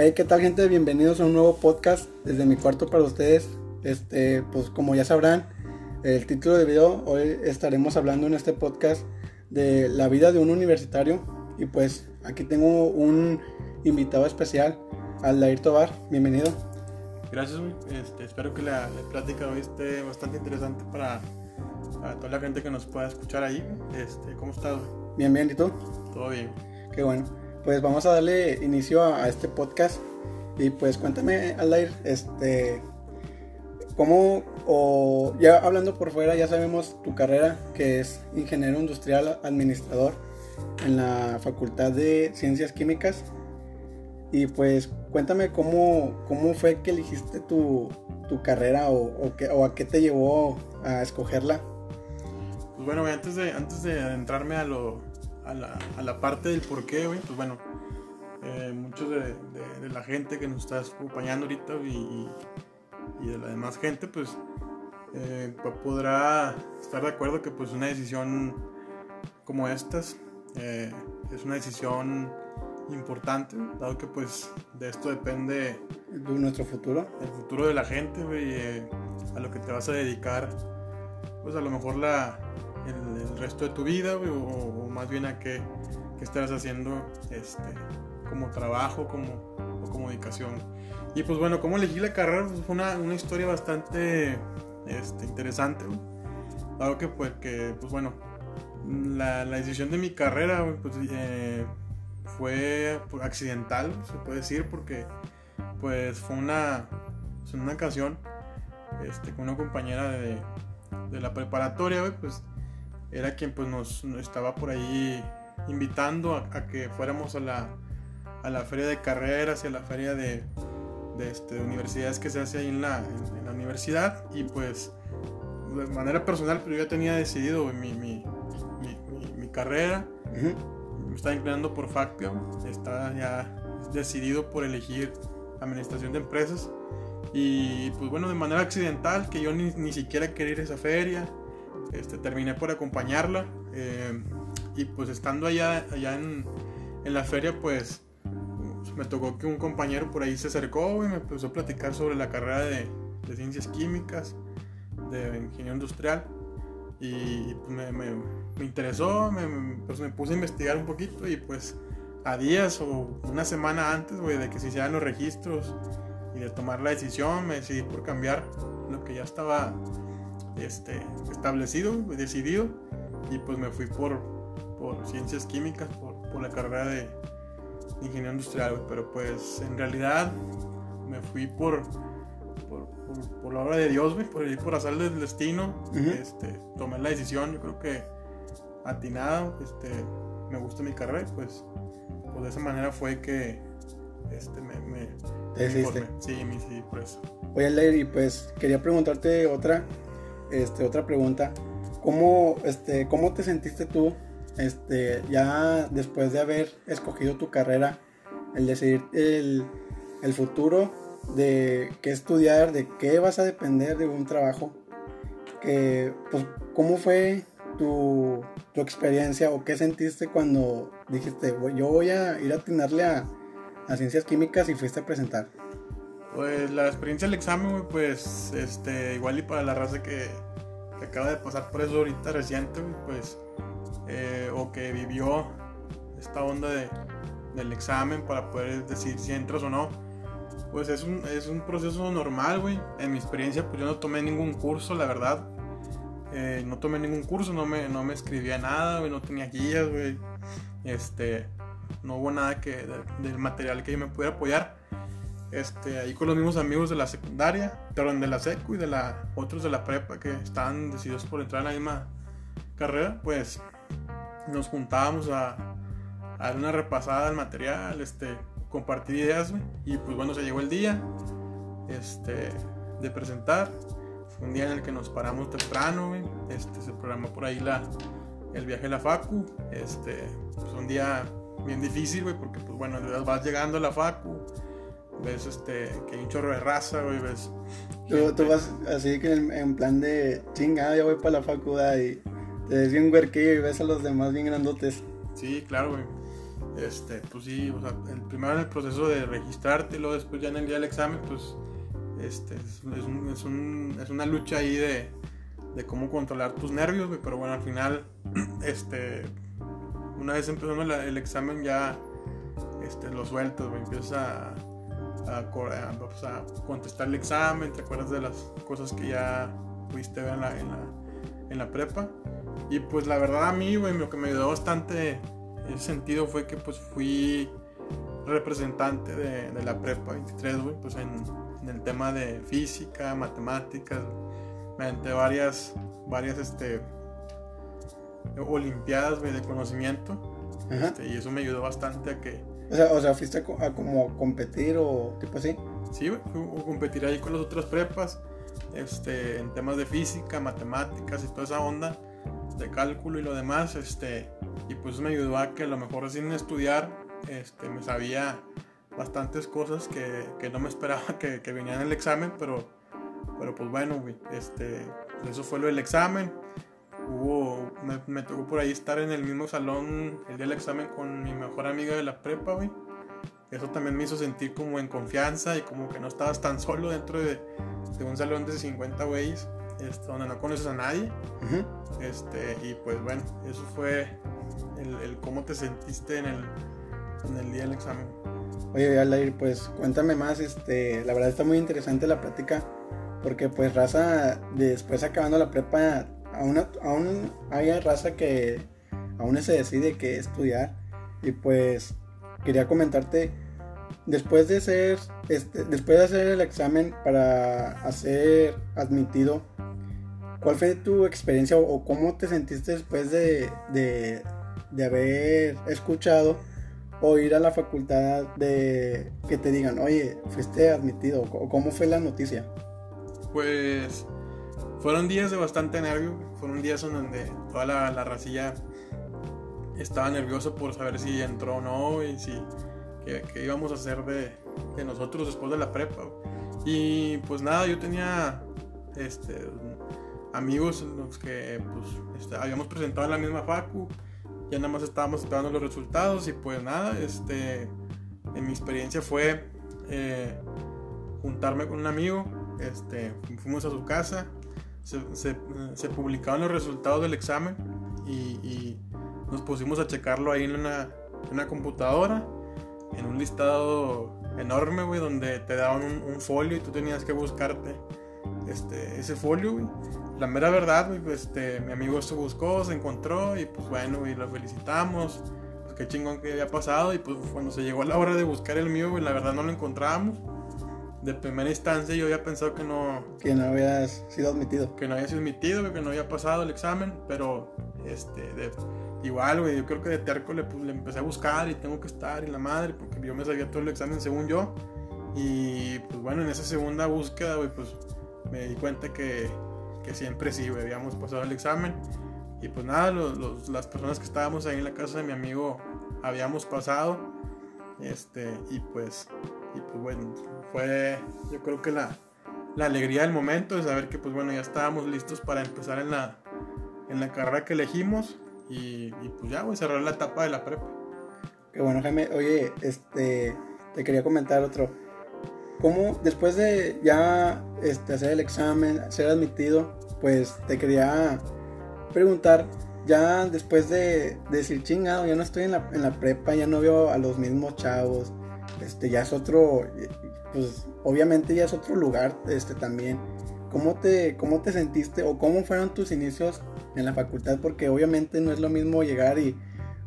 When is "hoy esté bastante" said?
19.48-20.38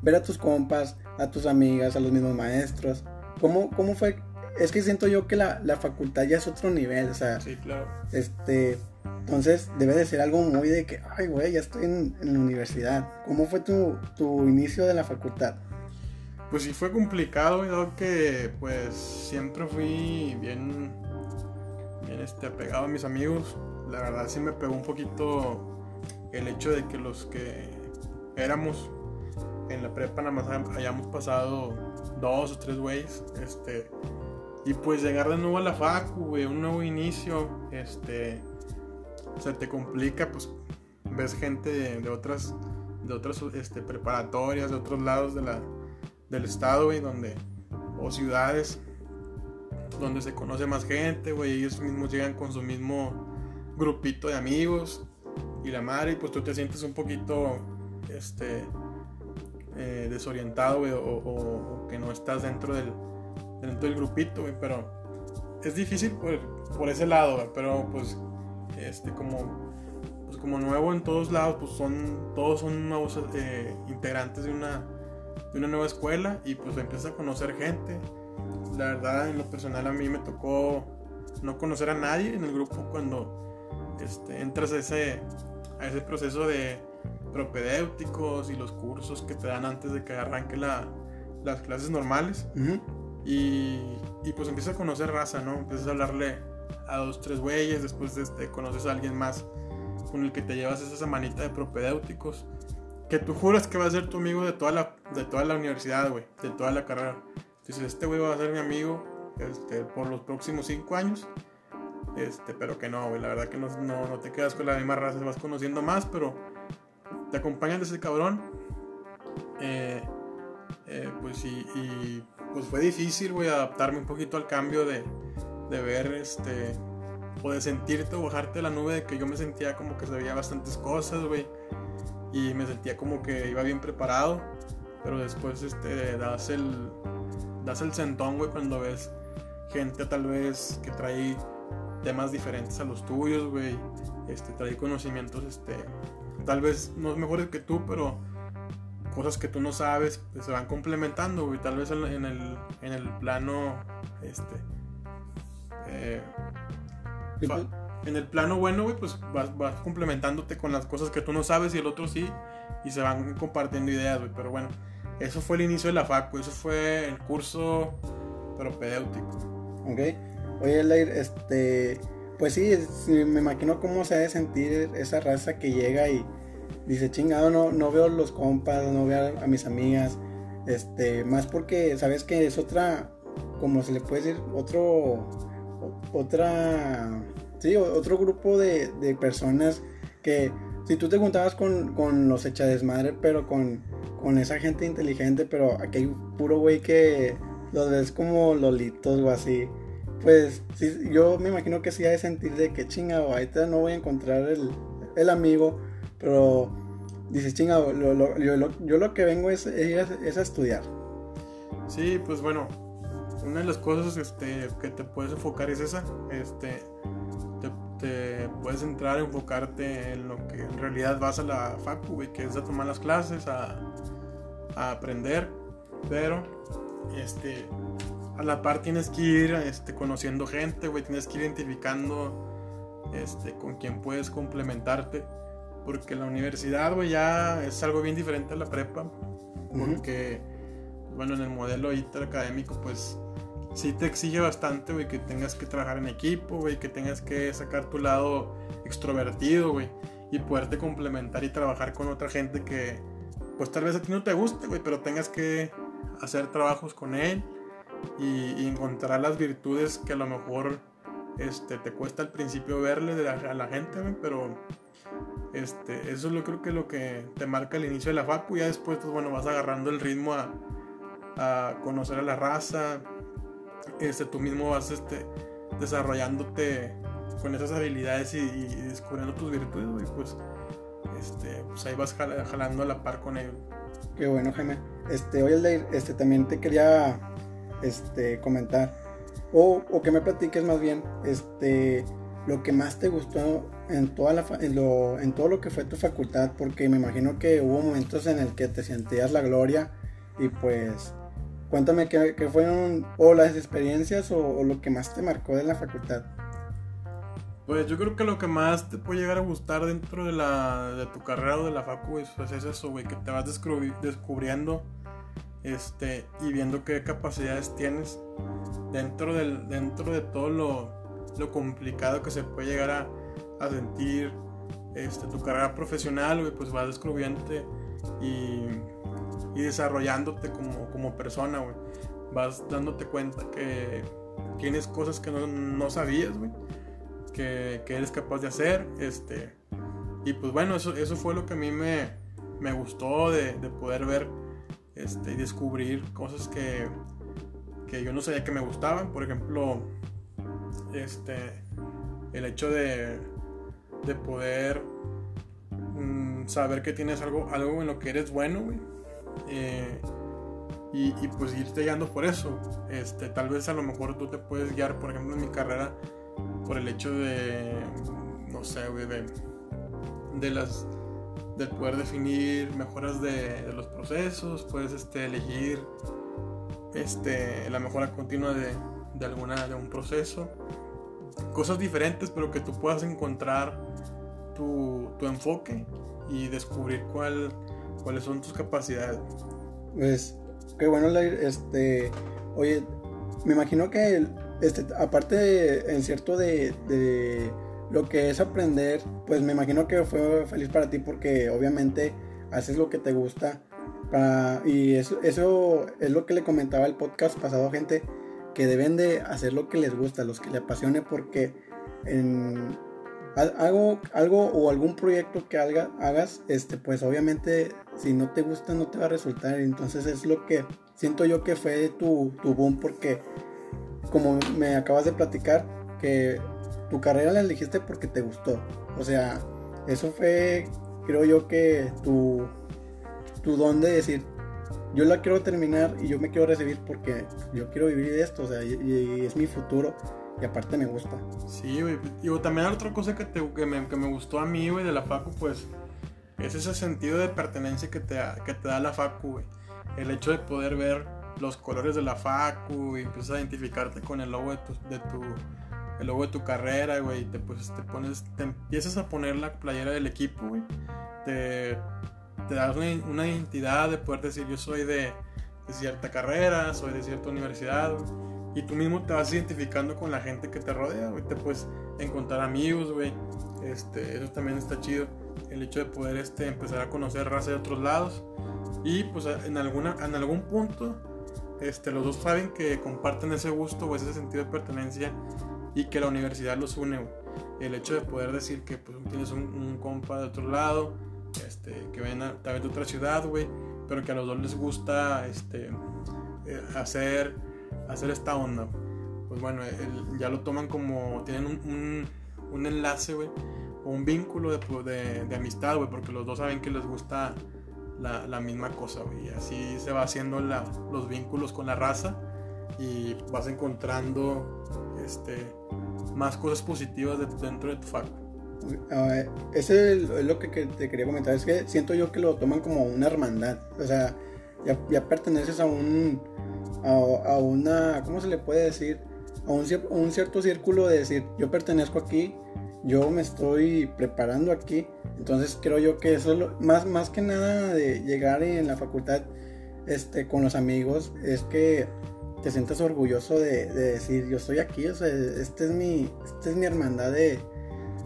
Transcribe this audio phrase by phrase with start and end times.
[0.02, 3.04] ver a tus compas, a tus amigas, a los mismos maestros.
[3.40, 4.16] ¿Cómo, cómo fue
[4.60, 7.56] es que siento yo que la, la, facultad ya es otro nivel, o sea, sí,
[7.56, 7.88] claro.
[8.12, 8.78] este,
[9.22, 12.40] entonces debe de ser algo muy de que, ay, güey, ya estoy en, en, la
[12.40, 13.10] universidad.
[13.26, 15.56] ¿Cómo fue tu, tu, inicio de la facultad?
[16.52, 20.92] Pues sí fue complicado, dado que pues siempre fui bien,
[22.06, 23.56] bien este, apegado a mis amigos.
[23.90, 25.80] La verdad sí me pegó un poquito
[26.34, 27.70] el hecho de que los que
[28.36, 28.90] éramos
[29.70, 31.74] en la prepa nada más hayamos pasado
[32.20, 33.90] dos o tres güeyes, este,
[34.66, 38.42] y pues llegar de nuevo a la facu, güey, un nuevo inicio, este,
[39.40, 40.50] se te complica, pues
[41.06, 42.54] ves gente de, otras,
[43.08, 45.62] de otras este, preparatorias, de otros lados de la,
[46.32, 47.36] del estado, güey, donde,
[48.00, 48.80] o ciudades,
[50.00, 53.28] donde se conoce más gente, güey, ellos mismos llegan con su mismo
[53.78, 55.06] grupito de amigos
[55.64, 57.60] y la madre, y pues tú te sientes un poquito,
[58.10, 58.64] este,
[59.78, 62.92] eh, desorientado, güey, o, que no estás dentro del,
[63.62, 64.90] dentro del grupito, güey, pero
[65.64, 66.40] es difícil por,
[66.78, 68.18] por ese lado, güey, pero pues,
[68.78, 69.70] este, como
[70.26, 74.88] pues como nuevo en todos lados, pues son, todos son nuevos eh, integrantes de una,
[75.52, 78.00] de una nueva escuela y pues empiezas a conocer gente.
[78.78, 80.86] La verdad, en lo personal a mí me tocó
[81.42, 85.22] no conocer a nadie en el grupo cuando este, entras a ese,
[85.80, 86.80] a ese proceso de
[87.34, 90.88] propedéuticos y los cursos que te dan antes de que arranque la,
[91.44, 92.48] las clases normales.
[93.26, 93.80] y,
[94.24, 95.60] y, pues empiezas a conocer raza, ¿no?
[95.60, 96.40] Empiezas a hablarle
[96.88, 99.46] a dos, tres güeyes, después este, conoces a alguien más
[100.12, 102.46] con el que te llevas esa manita de propedéuticos,
[103.12, 105.56] que tú juras que va a ser tu amigo de toda la, de toda la
[105.56, 107.22] universidad, güey, de toda la carrera.
[107.68, 109.04] Dices, este güey va a ser mi amigo
[109.38, 111.28] este, por los próximos cinco años.
[112.16, 114.96] Este, pero que no, güey, la verdad que no, no, te quedas con la misma
[114.96, 116.34] raza, vas conociendo más, pero
[117.32, 118.42] te acompañan de ese cabrón.
[119.60, 120.02] Eh,
[120.88, 125.04] eh, pues y pues fue difícil, güey, adaptarme un poquito al cambio de,
[125.70, 126.78] de ver este
[127.44, 130.08] o de sentirte o bajarte de la nube de que yo me sentía como que
[130.08, 131.46] sabía bastantes cosas, güey.
[132.34, 134.42] Y me sentía como que iba bien preparado.
[135.04, 136.92] Pero después este, das el,
[137.66, 139.12] das el sentón, güey, cuando ves
[139.72, 141.36] gente tal vez que trae
[142.04, 143.78] temas diferentes a los tuyos, güey.
[144.28, 145.76] Este, trae conocimientos, este,
[146.46, 148.18] tal vez no es mejores que tú, pero
[149.16, 151.60] cosas que tú no sabes pues, se van complementando, güey.
[151.60, 153.76] Tal vez en, el, en el plano,
[154.22, 154.56] este,
[155.88, 156.22] eh,
[158.06, 161.44] en el plano bueno, güey, pues vas, vas, complementándote con las cosas que tú no
[161.44, 162.28] sabes y el otro sí,
[162.84, 164.32] y se van compartiendo ideas, güey.
[164.36, 164.70] Pero bueno,
[165.20, 167.94] eso fue el inicio de la facu, eso fue el curso
[168.58, 169.38] propedéutico.
[169.86, 170.00] Ok.
[170.62, 172.00] Oye, Leir, este,
[172.38, 172.78] pues sí,
[173.08, 176.26] me imagino cómo se ha de sentir esa raza que llega y
[176.86, 180.18] dice, chingado, no, no veo los compas, no veo a, a mis amigas,
[180.68, 183.10] este, más porque sabes que es otra,
[183.60, 185.28] como se le puede decir, otro
[186.14, 187.24] otra,
[187.62, 188.90] sí, otro grupo de,
[189.20, 189.82] personas
[190.22, 190.52] que
[190.88, 193.82] si tú te juntabas con, con los echadesmadre, pero con,
[194.22, 197.36] con esa gente inteligente, pero aquí hay puro güey que
[197.72, 199.68] los ves como lolitos o así.
[200.22, 203.80] Pues sí, yo me imagino que sí hay de sentir de que chingado, ahorita no
[203.80, 204.50] voy a encontrar
[205.16, 205.80] el, amigo,
[206.20, 206.70] pero
[207.30, 210.84] dices chingado, yo, lo que vengo es, es a estudiar.
[211.88, 212.68] Sí, pues bueno,
[213.44, 216.04] una de las cosas este, que te puedes enfocar es esa.
[216.32, 216.84] Este,
[218.02, 222.44] te, puedes entrar a enfocarte en lo que en realidad vas a la facu, que
[222.44, 223.80] es a tomar las clases, a,
[224.76, 225.48] aprender.
[226.10, 226.44] Pero,
[227.16, 227.66] este,
[228.38, 232.50] a la par tienes que ir este, conociendo gente, güey, tienes que ir identificando
[233.14, 235.24] este, con quién puedes complementarte.
[235.86, 239.06] Porque la universidad, güey, ya es algo bien diferente a la prepa.
[239.70, 240.42] Porque,
[241.16, 243.18] bueno, en el modelo interacadémico, pues
[243.74, 247.54] sí te exige bastante, güey, que tengas que trabajar en equipo, güey, que tengas que
[247.54, 249.90] sacar tu lado extrovertido, güey,
[250.32, 253.00] y poderte complementar y trabajar con otra gente que,
[253.58, 255.72] pues tal vez a ti no te guste, güey, pero tengas que
[256.22, 257.44] hacer trabajos con él
[258.20, 260.80] y, encontrar las virtudes que a lo mejor
[261.38, 264.58] este, te cuesta al principio verle a la gente, güey, pero
[265.54, 268.58] este, eso es lo creo que lo que te marca el inicio de la facu,
[268.58, 270.52] ya después, pues bueno, vas agarrando el ritmo a,
[271.38, 273.02] a conocer a la raza,
[274.00, 275.26] este, tú mismo vas este,
[275.80, 276.94] desarrollándote
[277.42, 278.48] con esas habilidades y,
[278.88, 280.38] descubriendo tus virtudes, pues,
[281.20, 283.56] este, pues ahí vas jalando a la par con ellos.
[284.16, 284.78] Qué bueno, Jaime.
[285.10, 287.20] Este, oye, este, también te quería
[287.82, 288.94] este, comentar,
[289.54, 292.06] o, o, que me platiques más bien, este,
[292.48, 295.86] lo que más te gustó en, toda la, en, lo, en todo lo que fue
[295.86, 299.92] tu facultad, porque me imagino que hubo momentos en el que te sentías la gloria
[300.40, 301.14] y pues
[301.72, 306.24] Cuéntame qué, fueron o las experiencias o, lo que más te marcó de la facultad.
[307.66, 310.92] Pues yo creo que lo que más te puede llegar a gustar dentro de, la,
[310.92, 313.46] de tu carrera o de la facu es, pues es eso, güey, que te vas
[313.46, 314.84] descubriendo
[315.64, 318.20] este, y viendo qué capacidades tienes
[318.92, 320.92] dentro, del, dentro de todo lo,
[321.38, 323.08] lo complicado que se puede llegar a,
[323.62, 324.34] a sentir
[324.96, 327.66] este, tu carrera profesional, güey, pues vas descubriéndote
[328.22, 328.66] y
[329.56, 331.76] y desarrollándote como, como persona, güey.
[332.34, 334.04] Vas dándote cuenta que
[334.58, 336.52] tienes cosas que no, no sabías, güey.
[337.34, 338.88] Que, que, eres capaz de hacer.
[339.00, 339.54] Este,
[340.26, 342.12] y pues bueno, eso, eso fue lo que a mí me,
[342.60, 344.28] me gustó de, de poder ver
[344.96, 346.88] este, y descubrir cosas que,
[347.88, 349.12] que yo no sabía que me gustaban.
[349.12, 349.82] Por ejemplo,
[350.94, 351.64] este,
[352.34, 353.20] el hecho de,
[354.06, 354.82] de poder
[355.72, 358.72] mm, saber que tienes algo, algo en lo que eres bueno,
[359.50, 360.02] eh,
[360.94, 362.60] y, pues irte guiando por eso.
[362.90, 365.94] Este, tal vez a lo mejor tú te puedes guiar, por ejemplo, en mi carrera,
[366.66, 367.74] por el hecho de,
[368.52, 369.26] no sé, de,
[370.40, 370.86] de las
[371.58, 375.84] del poder definir mejoras de, los procesos, puedes este, elegir
[376.94, 378.74] este, la mejora continua de,
[379.16, 380.50] de, alguna, de un proceso.
[381.54, 383.80] Cosas diferentes, pero que tú puedas encontrar
[384.56, 385.86] tu, tu enfoque
[386.30, 387.52] y descubrir cuál,
[388.04, 389.20] cuáles son tus capacidades.
[389.96, 390.36] Pues,
[390.78, 392.12] qué bueno, este,
[392.56, 392.84] oye,
[393.46, 394.26] me imagino que,
[394.62, 397.52] este, aparte en cierto de, de
[397.92, 402.14] lo que es aprender, pues me imagino que fue feliz para ti porque obviamente
[402.52, 403.62] haces lo que te gusta.
[404.66, 408.04] y eso, eso es lo que le comentaba el podcast pasado, gente,
[408.54, 411.54] que deben de hacer lo que les gusta, los que le apasione, porque
[412.06, 412.78] en
[413.36, 418.88] algo, algo o algún proyecto que hagas, este, pues obviamente si no te gusta no
[418.88, 419.60] te va a resultar.
[419.60, 423.22] Entonces es lo que siento yo que fue tu, tu boom, porque
[424.12, 425.66] como me acabas de platicar,
[426.00, 426.40] que
[426.90, 428.60] tu carrera la elegiste porque te gustó.
[429.00, 429.40] O sea,
[429.88, 430.68] eso fue,
[431.06, 432.48] creo yo que tu,
[433.42, 434.24] tu don de decir,
[434.94, 438.48] yo la quiero terminar y yo me quiero recibir porque yo quiero vivir esto, o
[438.48, 439.96] sea, y, es mi futuro.
[440.40, 441.18] Y aparte me gusta.
[441.48, 442.00] Sí, güey.
[442.22, 444.92] Y también otra cosa que, te, que, me, que me gustó a mí, güey, de
[444.92, 445.68] la Facu, pues,
[446.38, 449.46] es ese sentido de pertenencia que te, que te da la Facu, güey.
[449.98, 451.06] El hecho de poder ver
[451.40, 455.02] los colores de la Facu y empiezas a identificarte con el logo de tu, de
[456.02, 459.54] el logo de tu carrera, güey, te, pues, te pones, te empiezas a poner la
[459.60, 460.64] playera del equipo, güey,
[461.26, 461.78] te,
[462.48, 465.14] te das una, identidad de poder decir yo soy de,
[465.68, 467.94] de cierta carrera, soy de cierta universidad,
[468.56, 471.68] y tú mismo te vas identificando con la gente que te rodea, güey, te puedes
[472.00, 473.14] encontrar amigos, güey,
[473.64, 475.08] este, eso también está chido,
[475.50, 478.24] el hecho de poder este, empezar a conocer raza de otros lados,
[478.84, 480.96] y pues en, alguna, en algún punto,
[481.62, 485.12] este, los dos saben que comparten ese gusto o ese sentido de pertenencia
[485.76, 487.08] y que la universidad los une,
[487.60, 490.96] El hecho de poder decir que pues, tienes un, compa de otro lado,
[491.46, 493.48] este, que ven a, tal vez de otra ciudad, güey,
[493.88, 495.70] pero que a los dos les gusta este,
[496.48, 497.36] eh, hacer,
[497.90, 498.68] hacer esta onda.
[499.28, 499.62] Pues bueno,
[500.20, 502.06] ya lo toman como, tienen un,
[502.52, 503.30] un, enlace, güey,
[503.86, 507.34] o un vínculo de, de, amistad, güey, porque los dos saben que les gusta
[508.00, 509.28] la, la misma cosa, güey.
[509.28, 512.18] Y así se va haciendo la, los vínculos con la raza
[512.78, 514.66] y vas encontrando
[515.06, 515.46] este,
[516.16, 518.10] más cosas positivas dentro de tu facu.
[518.64, 522.60] Uh, ese es lo que, te quería comentar, es que siento yo que lo toman
[522.60, 524.16] como una hermandad, o sea,
[524.90, 526.22] ya, perteneces a un,
[526.84, 529.00] a, una, ¿cómo se le puede decir?
[529.48, 532.36] A un, cierto círculo de decir, yo pertenezco aquí,
[532.84, 537.22] yo me estoy preparando aquí, entonces creo yo que eso es lo, más, más que
[537.22, 539.24] nada de llegar en la facultad
[539.88, 541.88] este, con los amigos, es que
[542.44, 546.56] te sientas orgulloso de, decir, yo estoy aquí, o sea, este es mi, este es
[546.56, 547.40] mi hermandad de,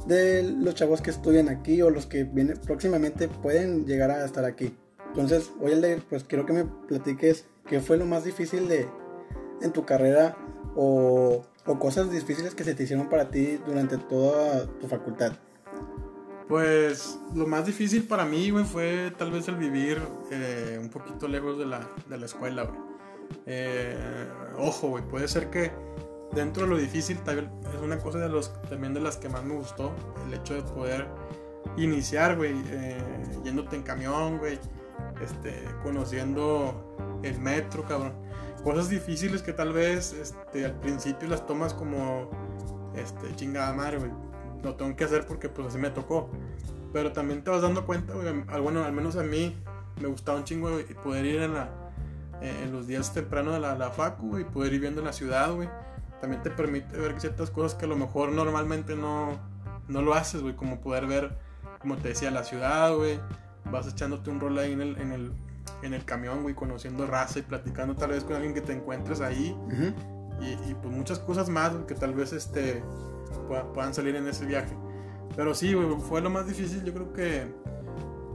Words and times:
de 0.08 0.44
los 0.44 0.76
chavos 0.76 1.02
que 1.02 1.10
estudian 1.10 1.50
aquí 1.50 1.82
o 1.82 1.90
los 1.90 2.06
que 2.06 2.24
vienen 2.24 2.58
próximamente 2.58 3.28
pueden 3.28 3.86
llegar 3.86 4.12
a 4.12 4.26
estar 4.26 4.46
aquí. 4.46 4.76
Entonces, 5.08 5.52
oye, 5.62 6.02
pues 6.10 6.26
quiero 6.26 6.46
que 6.46 6.52
me 6.52 6.66
platiques 6.66 7.46
qué 7.68 7.80
fue 7.82 7.98
lo 7.98 8.06
más 8.06 8.24
difícil 8.24 8.68
de 8.68 8.88
en 9.62 9.72
tu 9.72 9.86
carrera 9.86 10.38
o, 10.76 11.44
o 11.66 11.80
cosas 11.80 12.12
difíciles 12.12 12.54
que 12.56 12.64
se 12.64 12.76
te 12.76 12.84
hicieron 12.84 13.10
para 13.10 13.30
ti 13.30 13.58
durante 13.66 13.98
toda 13.98 14.68
tu 14.80 14.88
facultad. 14.88 15.34
Pues 16.48 17.20
lo 17.34 17.48
más 17.48 17.66
difícil 17.66 18.04
para 18.04 18.24
mí, 18.24 18.52
güey, 18.52 18.66
fue 18.66 19.12
tal 19.18 19.32
vez 19.32 19.48
el 19.48 19.56
vivir 19.56 20.00
eh, 20.32 20.78
un 20.80 20.90
poquito 20.90 21.28
lejos 21.28 21.58
de 21.58 21.66
la, 21.66 21.90
de 22.08 22.18
la 22.20 22.26
escuela, 22.26 22.64
güey. 22.64 22.80
Eh, 23.48 24.28
ojo, 24.58 24.90
güey, 24.90 25.04
puede 25.04 25.28
ser 25.28 25.50
que 25.50 25.72
dentro 26.34 26.64
de 26.64 26.70
lo 26.70 26.78
difícil 26.78 27.18
es 27.28 27.82
una 27.82 27.98
cosa 27.98 28.20
de 28.20 28.30
los, 28.30 28.54
también 28.70 28.94
de 28.94 29.00
las 29.00 29.18
que 29.18 29.28
más 29.28 29.44
me 29.44 29.56
gustó, 29.56 29.92
el 30.28 30.36
hecho 30.36 30.54
de 30.54 30.62
poder 30.62 31.08
iniciar, 31.78 32.36
güey, 32.36 32.54
eh, 32.68 32.98
yéndote 33.44 33.76
en 33.76 33.82
camión, 33.82 34.38
güey, 34.38 34.60
este, 35.22 35.64
conociendo 35.82 36.95
el 37.26 37.40
metro, 37.40 37.84
cabrón. 37.84 38.14
Cosas 38.64 38.90
difíciles 38.90 39.42
que 39.42 39.54
tal 39.54 39.74
vez 39.74 40.14
este, 40.14 40.66
al 40.66 40.80
principio 40.80 41.28
las 41.28 41.46
tomas 41.46 41.74
como 41.74 42.30
este, 42.96 43.36
chingada 43.36 43.74
madre, 43.74 44.00
güey. 44.00 44.12
Lo 44.64 44.76
tengo 44.76 44.96
que 44.96 45.04
hacer 45.04 45.26
porque 45.26 45.50
pues 45.50 45.68
así 45.68 45.78
me 45.78 45.90
tocó. 45.90 46.30
Pero 46.94 47.12
también 47.12 47.44
te 47.44 47.52
vas 47.52 47.62
dando 47.62 47.86
cuenta, 47.86 48.14
güey, 48.14 48.62
bueno, 48.62 48.84
al 48.84 48.94
menos 48.94 49.16
a 49.18 49.24
mí 49.24 49.56
me 50.02 50.08
gustaba 50.08 50.38
un 50.38 50.44
chingo 50.46 50.70
poder 51.04 51.26
ir 51.26 51.42
en 51.42 51.54
la, 51.54 51.70
eh, 52.42 52.62
en 52.64 52.72
los 52.72 52.88
días 52.88 53.14
tempranos 53.14 53.54
de 53.54 53.60
la, 53.60 53.76
la 53.76 53.92
facu, 53.92 54.40
y 54.40 54.44
poder 54.44 54.74
ir 54.74 54.82
viendo 54.82 55.02
en 55.02 55.08
la 55.08 55.14
ciudad, 55.14 55.54
güey. 55.54 55.70
También 56.22 56.42
te 56.42 56.50
permite 56.50 56.98
ver 56.98 57.20
ciertas 57.20 57.52
cosas 57.52 57.76
que 57.76 57.86
a 57.86 57.88
lo 57.88 57.96
mejor 57.96 58.32
normalmente 58.32 58.96
no, 58.96 59.40
no 59.88 60.02
lo 60.02 60.14
haces, 60.14 60.42
güey. 60.42 60.56
Como 60.56 60.80
poder 60.82 61.06
ver, 61.06 61.38
como 61.80 61.98
te 61.98 62.10
decía, 62.10 62.32
la 62.32 62.44
ciudad, 62.44 62.96
güey. 62.96 63.20
Vas 63.72 63.88
echándote 63.88 64.30
un 64.30 64.40
rol 64.40 64.58
ahí 64.58 64.74
en 64.74 64.82
el, 64.82 64.98
en 64.98 65.12
el, 65.12 65.32
en 65.82 65.94
el 65.94 66.06
camión, 66.06 66.44
güey, 66.44 66.56
conociendo 66.56 67.06
raza 67.06 67.40
y 67.40 67.42
platicando 67.42 67.96
tal 67.96 68.12
vez 68.12 68.24
con 68.24 68.36
alguien 68.36 68.54
que 68.54 68.62
te 68.62 68.74
encuentres 68.74 69.22
ahí. 69.22 69.58
y, 70.42 70.70
y, 70.70 70.76
pues 70.82 70.94
muchas 70.94 71.20
cosas 71.20 71.50
más 71.50 71.72
que 71.88 71.96
tal 71.96 72.14
vez 72.14 72.34
este, 72.34 72.84
puedan 73.74 73.94
salir 73.94 74.16
en 74.16 74.28
ese 74.28 74.46
viaje. 74.46 74.76
Pero 75.36 75.54
sí, 75.54 75.74
güey, 75.74 75.88
fue 76.00 76.22
lo 76.22 76.30
más 76.30 76.48
difícil. 76.48 76.84
Yo 76.84 76.94
creo 76.94 77.14
que 77.14 77.48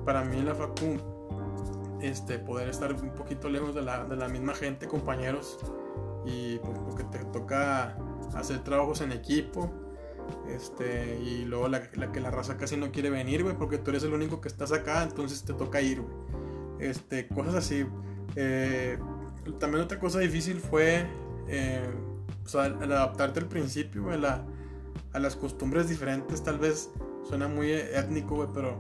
para 0.05 0.25
mí 0.25 0.43
la 0.43 0.55
facu 0.55 0.97
este, 2.03 2.39
poder 2.39 2.69
estar 2.69 2.93
un 2.93 3.11
poquito 3.11 3.49
lejos 3.49 3.75
de 3.75 3.83
la, 3.83 4.05
de 4.05 4.17
la 4.17 4.29
misma 4.29 4.55
gente, 4.55 4.87
compañeros, 4.87 5.59
y 6.25 6.59
pues, 6.59 6.79
porque 6.79 7.05
te 7.05 7.25
toca 7.27 7.97
hacer 8.35 8.63
trabajos 8.63 9.01
en 9.01 9.13
equipo, 9.13 9.71
este, 10.49 11.19
y 11.19 11.45
luego 11.45 11.69
la, 11.69 11.83
la, 11.95 12.13
que 12.13 12.21
la 12.21 12.31
raza 12.31 12.57
casi 12.57 12.77
no 12.77 12.93
quiere 12.93 13.11
venir, 13.11 13.43
güey, 13.43 13.57
porque 13.57 13.79
tú 13.79 13.91
eres 13.91 14.05
el 14.05 14.13
único 14.13 14.41
que 14.41 14.49
estás 14.49 14.73
acá, 14.73 15.03
entonces 15.03 15.43
te 15.45 15.53
toca 15.53 15.81
ir, 15.81 16.03
Este, 16.81 17.29
cosas 17.29 17.55
así. 17.55 17.87
Eh, 18.37 18.99
también 19.59 19.85
otra 19.85 19.99
cosa 19.99 20.19
difícil 20.19 20.61
fue 20.61 21.07
eh, 21.49 21.85
el 22.55 22.93
adaptarte 22.93 23.41
al 23.41 23.47
principio, 23.47 24.07
a 24.11 25.19
las 25.19 25.37
costumbres 25.37 25.89
diferentes. 25.89 26.43
Tal 26.43 26.59
vez 26.59 26.91
suena 27.29 27.49
muy 27.49 27.73
étnico, 27.73 28.51
pero 28.55 28.79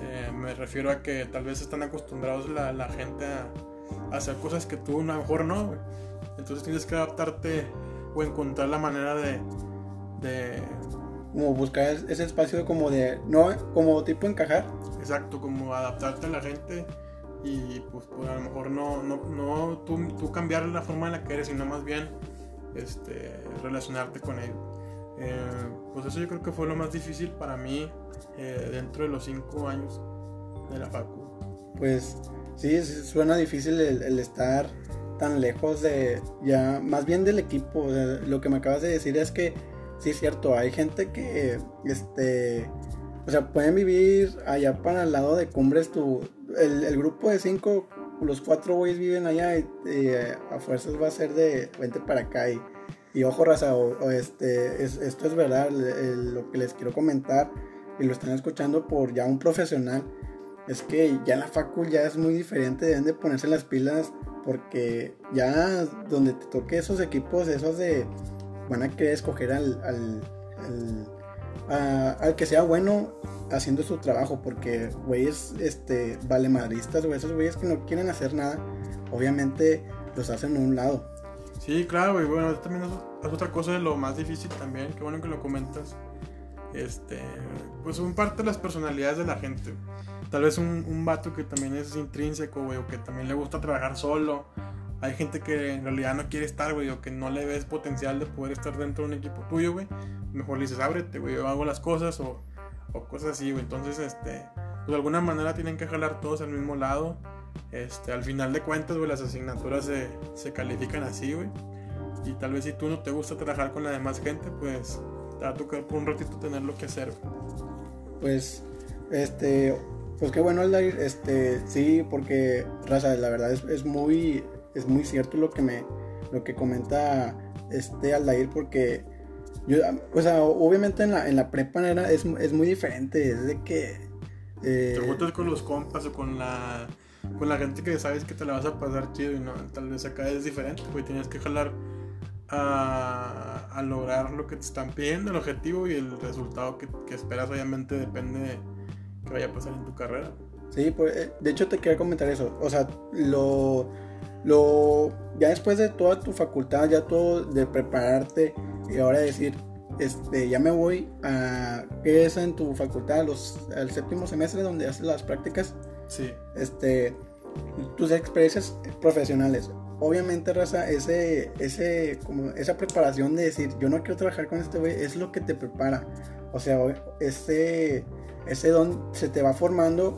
eh, 0.00 0.30
me 0.32 0.54
refiero 0.54 0.90
a 0.90 1.02
que 1.02 1.24
tal 1.26 1.44
vez 1.44 1.60
están 1.60 1.82
acostumbrados 1.82 2.48
la, 2.48 2.72
la 2.72 2.88
gente 2.88 3.26
a, 3.26 3.48
hacer 4.12 4.36
cosas 4.36 4.66
que 4.66 4.76
tú 4.76 5.00
a 5.00 5.04
lo 5.04 5.14
mejor 5.14 5.44
no. 5.44 5.74
Entonces 6.38 6.62
tienes 6.62 6.86
que 6.86 6.94
adaptarte 6.94 7.66
o 8.14 8.22
encontrar 8.22 8.68
la 8.68 8.78
manera 8.78 9.14
de, 9.14 9.40
de 10.20 10.62
como 11.32 11.54
buscar 11.54 11.86
ese 12.08 12.24
espacio 12.24 12.64
como 12.64 12.90
de 12.90 13.20
no 13.26 13.54
como 13.72 14.02
tipo 14.02 14.26
encajar 14.26 14.66
exacto 14.98 15.40
como 15.40 15.74
adaptarte 15.74 16.26
a 16.26 16.30
la 16.30 16.40
gente 16.40 16.84
y 17.42 17.80
pues, 17.90 18.06
pues, 18.06 18.28
a 18.28 18.34
lo 18.34 18.40
mejor 18.42 18.70
no, 18.70 19.02
no, 19.02 19.24
no 19.24 19.78
tú, 19.86 19.98
tú, 20.18 20.30
cambiar 20.30 20.66
la 20.66 20.82
forma 20.82 21.06
en 21.06 21.12
la 21.12 21.24
que 21.24 21.34
eres, 21.34 21.48
sino 21.48 21.64
más 21.64 21.84
bien 21.84 22.08
este, 22.74 23.40
relacionarte 23.62 24.20
con 24.20 24.38
ellos. 24.38 24.56
Eh, 25.18 25.36
pues 25.92 26.06
eso 26.06 26.20
yo 26.20 26.28
creo 26.28 26.42
que 26.42 26.52
fue 26.52 26.66
lo 26.66 26.76
más 26.76 26.92
difícil 26.92 27.30
para 27.32 27.56
mí 27.56 27.90
eh, 28.38 28.68
dentro 28.72 29.04
de 29.04 29.10
los 29.10 29.24
cinco 29.24 29.68
años 29.68 30.00
de 30.70 30.78
la 30.78 30.86
facu. 30.86 31.74
Pues 31.76 32.16
sí, 32.56 32.82
suena 32.82 33.36
difícil 33.36 33.80
el, 33.80 34.18
estar 34.18 34.66
tan 35.18 35.40
lejos 35.40 35.82
de 35.82 36.22
ya, 36.42 36.80
más 36.82 37.04
bien 37.04 37.24
del 37.24 37.38
equipo. 37.38 37.86
lo 38.26 38.40
que 38.40 38.48
me 38.48 38.58
acabas 38.58 38.82
de 38.82 38.88
decir 38.88 39.16
es 39.16 39.30
que 39.30 39.54
sí 39.98 40.10
es 40.10 40.18
cierto, 40.18 40.56
hay 40.56 40.70
gente 40.70 41.10
que 41.10 41.58
este 41.84 42.68
o 43.26 43.30
sea, 43.30 43.52
pueden 43.52 43.74
vivir 43.74 44.36
allá 44.46 44.82
para 44.82 45.04
el 45.04 45.12
lado 45.12 45.36
de 45.36 45.46
Cumbres. 45.46 45.92
Tu, 45.92 46.20
el, 46.60 46.96
grupo 46.96 47.30
de 47.30 47.38
cinco, 47.38 47.88
los 48.20 48.40
cuatro 48.40 48.74
güeyes 48.74 48.98
viven 48.98 49.26
allá 49.26 49.58
y, 49.58 49.66
a 50.50 50.58
fuerzas 50.58 51.00
va 51.00 51.08
a 51.08 51.10
ser 51.10 51.34
de 51.34 51.70
vente 51.78 52.00
para 52.00 52.22
acá. 52.22 52.46
Y, 53.12 53.24
ojo, 53.24 53.44
raza, 53.44 53.74
o, 53.74 54.10
este, 54.10 54.84
esto 54.84 55.26
es 55.26 55.34
verdad, 55.34 55.70
lo 55.70 56.50
que 56.50 56.58
les 56.58 56.74
quiero 56.74 56.92
comentar 56.92 57.50
y 57.98 58.04
lo 58.04 58.12
están 58.12 58.30
escuchando 58.30 58.86
por 58.86 59.12
ya 59.12 59.26
un 59.26 59.38
profesional. 59.38 60.02
Es 60.68 60.82
que 60.82 61.18
ya 61.24 61.36
la 61.36 61.48
facu 61.48 61.84
ya 61.84 62.02
es 62.02 62.16
muy 62.16 62.34
diferente, 62.34 62.86
deben 62.86 63.04
de 63.04 63.14
ponerse 63.14 63.48
las 63.48 63.64
pilas 63.64 64.12
porque 64.44 65.16
ya 65.32 65.84
donde 66.08 66.32
te 66.32 66.46
toque 66.46 66.78
esos 66.78 67.00
equipos, 67.00 67.48
esos 67.48 67.78
de 67.78 68.06
van 68.68 68.82
a 68.84 68.88
querer 68.88 69.14
escoger 69.14 69.52
al 69.52 70.22
que 72.36 72.46
sea 72.46 72.62
bueno 72.62 73.12
haciendo 73.52 73.82
su 73.82 73.98
trabajo, 73.98 74.40
porque 74.42 74.90
güeyes, 75.06 75.54
este, 75.60 76.18
vale 76.28 76.48
madristas, 76.48 77.04
güey, 77.04 77.18
esos 77.18 77.32
güeyes 77.32 77.56
que 77.56 77.66
no 77.66 77.84
quieren 77.86 78.08
hacer 78.08 78.34
nada, 78.34 78.58
obviamente 79.10 79.84
los 80.16 80.30
hacen 80.30 80.56
a 80.56 80.60
un 80.60 80.76
lado. 80.76 81.08
Sí, 81.58 81.84
claro, 81.86 82.14
güey, 82.14 82.26
bueno, 82.26 82.54
también 82.56 82.84
es, 82.84 83.28
otra 83.32 83.50
cosa 83.50 83.72
de 83.72 83.80
lo 83.80 83.96
más 83.96 84.16
difícil 84.16 84.50
también, 84.50 84.92
qué 84.94 85.02
bueno 85.02 85.20
que 85.20 85.28
lo 85.28 85.40
comentas. 85.40 85.96
Este, 86.72 87.20
pues 87.82 87.96
son 87.96 88.14
parte 88.14 88.38
de 88.38 88.44
las 88.44 88.56
personalidades 88.56 89.18
de 89.18 89.26
la 89.26 89.36
gente. 89.36 89.74
Tal 90.30 90.42
vez 90.42 90.56
un, 90.56 90.84
un 90.88 91.04
vato 91.04 91.32
que 91.32 91.42
también 91.42 91.74
es 91.74 91.96
intrínseco, 91.96 92.62
güey, 92.62 92.78
o 92.78 92.86
que 92.86 92.96
también 92.98 93.26
le 93.26 93.34
gusta 93.34 93.60
trabajar 93.60 93.96
solo. 93.96 94.46
Hay 95.02 95.14
gente 95.14 95.40
que 95.40 95.74
en 95.74 95.84
realidad 95.84 96.14
no 96.14 96.28
quiere 96.28 96.44
estar, 96.44 96.74
güey, 96.74 96.90
o 96.90 97.00
que 97.00 97.10
no 97.10 97.30
le 97.30 97.46
ves 97.46 97.64
potencial 97.64 98.18
de 98.18 98.26
poder 98.26 98.52
estar 98.52 98.76
dentro 98.76 99.04
de 99.04 99.12
un 99.14 99.18
equipo 99.18 99.42
tuyo, 99.48 99.72
güey 99.72 99.86
mejor 100.32 100.58
le 100.58 100.62
dices, 100.62 100.78
ábrete, 100.78 101.18
güey, 101.18 101.34
yo 101.34 101.46
hago 101.46 101.64
las 101.64 101.80
cosas 101.80 102.20
o, 102.20 102.40
o 102.92 103.04
cosas 103.04 103.30
así, 103.30 103.50
güey. 103.50 103.62
Entonces, 103.62 103.98
este, 103.98 104.46
pues 104.54 104.88
de 104.88 104.94
alguna 104.94 105.20
manera 105.20 105.54
tienen 105.54 105.76
que 105.76 105.86
jalar 105.86 106.20
todos 106.20 106.40
al 106.40 106.48
mismo 106.48 106.76
lado. 106.76 107.16
Este, 107.72 108.12
al 108.12 108.22
final 108.22 108.52
de 108.52 108.62
cuentas, 108.62 108.96
güey, 108.96 109.08
las 109.08 109.20
asignaturas 109.20 109.84
se, 109.84 110.08
se 110.34 110.52
califican 110.52 111.02
así, 111.02 111.32
güey. 111.32 111.48
Y 112.24 112.32
tal 112.34 112.52
vez 112.52 112.64
si 112.64 112.72
tú 112.72 112.88
no 112.88 113.00
te 113.00 113.10
gusta 113.10 113.36
trabajar 113.36 113.72
con 113.72 113.82
la 113.82 113.90
demás 113.90 114.20
gente, 114.20 114.50
pues 114.50 115.00
te 115.38 115.44
va 115.44 115.50
a 115.50 115.54
tocar 115.54 115.86
por 115.86 115.98
un 115.98 116.06
ratito 116.06 116.36
tener 116.38 116.62
lo 116.62 116.74
que 116.76 116.86
hacer. 116.86 117.12
Pues, 118.20 118.62
este, 119.10 119.76
pues 120.18 120.30
qué 120.30 120.40
bueno, 120.40 120.60
Aldair, 120.60 120.98
este, 121.00 121.66
sí, 121.66 122.06
porque, 122.08 122.66
raza, 122.86 123.14
la 123.14 123.30
verdad 123.30 123.52
es, 123.52 123.84
muy, 123.84 124.44
es 124.74 124.86
muy 124.86 125.04
cierto 125.04 125.36
lo 125.36 125.50
que 125.50 125.62
me, 125.62 125.84
lo 126.32 126.44
que 126.44 126.54
comenta 126.54 127.36
este 127.70 128.14
Aldair, 128.14 128.48
porque 128.48 129.04
o 130.14 130.22
sea, 130.22 130.42
obviamente 130.42 131.02
en 131.04 131.12
la, 131.12 131.28
en 131.28 131.36
la 131.36 131.50
prepa 131.50 131.86
era, 131.88 132.10
es, 132.10 132.24
es 132.24 132.52
muy 132.52 132.66
diferente, 132.66 133.30
es 133.30 133.46
de 133.46 133.62
que... 133.62 134.08
Eh, 134.62 134.96
te 134.98 135.06
juntas 135.06 135.32
con 135.32 135.46
los 135.46 135.62
compas 135.62 136.04
o 136.06 136.12
con 136.12 136.38
la, 136.38 136.86
con 137.38 137.48
la 137.48 137.56
gente 137.56 137.82
que 137.82 137.98
sabes 137.98 138.24
que 138.24 138.34
te 138.34 138.44
la 138.44 138.54
vas 138.54 138.66
a 138.66 138.78
pasar 138.78 139.12
chido 139.12 139.32
y 139.32 139.40
no, 139.40 139.52
tal 139.72 139.88
vez 139.88 140.04
acá 140.04 140.28
es 140.28 140.44
diferente, 140.44 140.82
porque 140.92 141.08
tienes 141.08 141.28
que 141.28 141.38
jalar 141.38 141.72
a, 142.48 143.68
a, 143.72 143.82
lograr 143.82 144.32
lo 144.32 144.46
que 144.46 144.56
te 144.56 144.62
están 144.62 144.90
pidiendo, 144.90 145.30
el 145.30 145.36
objetivo 145.36 145.86
y 145.86 145.94
el 145.94 146.20
resultado 146.20 146.78
que, 146.78 146.88
que 147.06 147.14
esperas 147.14 147.48
obviamente 147.48 147.96
depende 147.96 148.40
de 148.40 148.58
que 149.24 149.32
vaya 149.32 149.46
a 149.46 149.52
pasar 149.52 149.72
en 149.72 149.84
tu 149.84 149.94
carrera. 149.94 150.32
Sí, 150.70 150.90
pues, 150.90 151.30
de 151.40 151.50
hecho 151.50 151.68
te 151.68 151.78
quería 151.78 151.96
comentar 151.96 152.28
eso, 152.28 152.58
o 152.60 152.68
sea, 152.68 152.88
lo, 153.12 153.88
lo, 154.44 155.10
ya 155.38 155.48
después 155.48 155.78
de 155.78 155.88
toda 155.88 156.20
tu 156.20 156.32
facultad, 156.32 156.88
ya 156.88 157.06
todo 157.06 157.44
de 157.44 157.66
prepararte, 157.66 158.54
y 158.88 158.98
ahora 158.98 159.20
decir, 159.20 159.54
este, 159.98 160.48
ya 160.48 160.58
me 160.58 160.70
voy 160.70 161.08
a, 161.22 161.84
¿qué 162.02 162.24
es 162.24 162.36
en 162.36 162.56
tu 162.56 162.74
facultad? 162.74 163.26
Los, 163.26 163.58
el 163.76 163.90
séptimo 163.90 164.26
semestre 164.26 164.62
donde 164.62 164.86
haces 164.86 165.06
las 165.06 165.22
prácticas. 165.22 165.74
Sí. 166.08 166.32
Este, 166.56 167.14
tus 167.96 168.10
experiencias 168.10 168.76
profesionales. 169.00 169.70
Obviamente, 170.00 170.52
Raza, 170.54 170.90
ese, 170.90 171.52
ese, 171.58 172.18
como 172.24 172.50
esa 172.52 172.76
preparación 172.76 173.36
de 173.36 173.44
decir, 173.44 173.70
yo 173.78 173.90
no 173.90 173.98
quiero 173.98 174.16
trabajar 174.16 174.48
con 174.48 174.58
este 174.58 174.78
güey, 174.78 174.92
es 174.94 175.16
lo 175.16 175.30
que 175.30 175.40
te 175.40 175.54
prepara. 175.54 176.06
O 176.52 176.58
sea, 176.58 176.78
ese, 177.20 178.04
ese 178.46 178.68
don 178.70 179.10
se 179.12 179.28
te 179.28 179.42
va 179.42 179.52
formando 179.52 180.16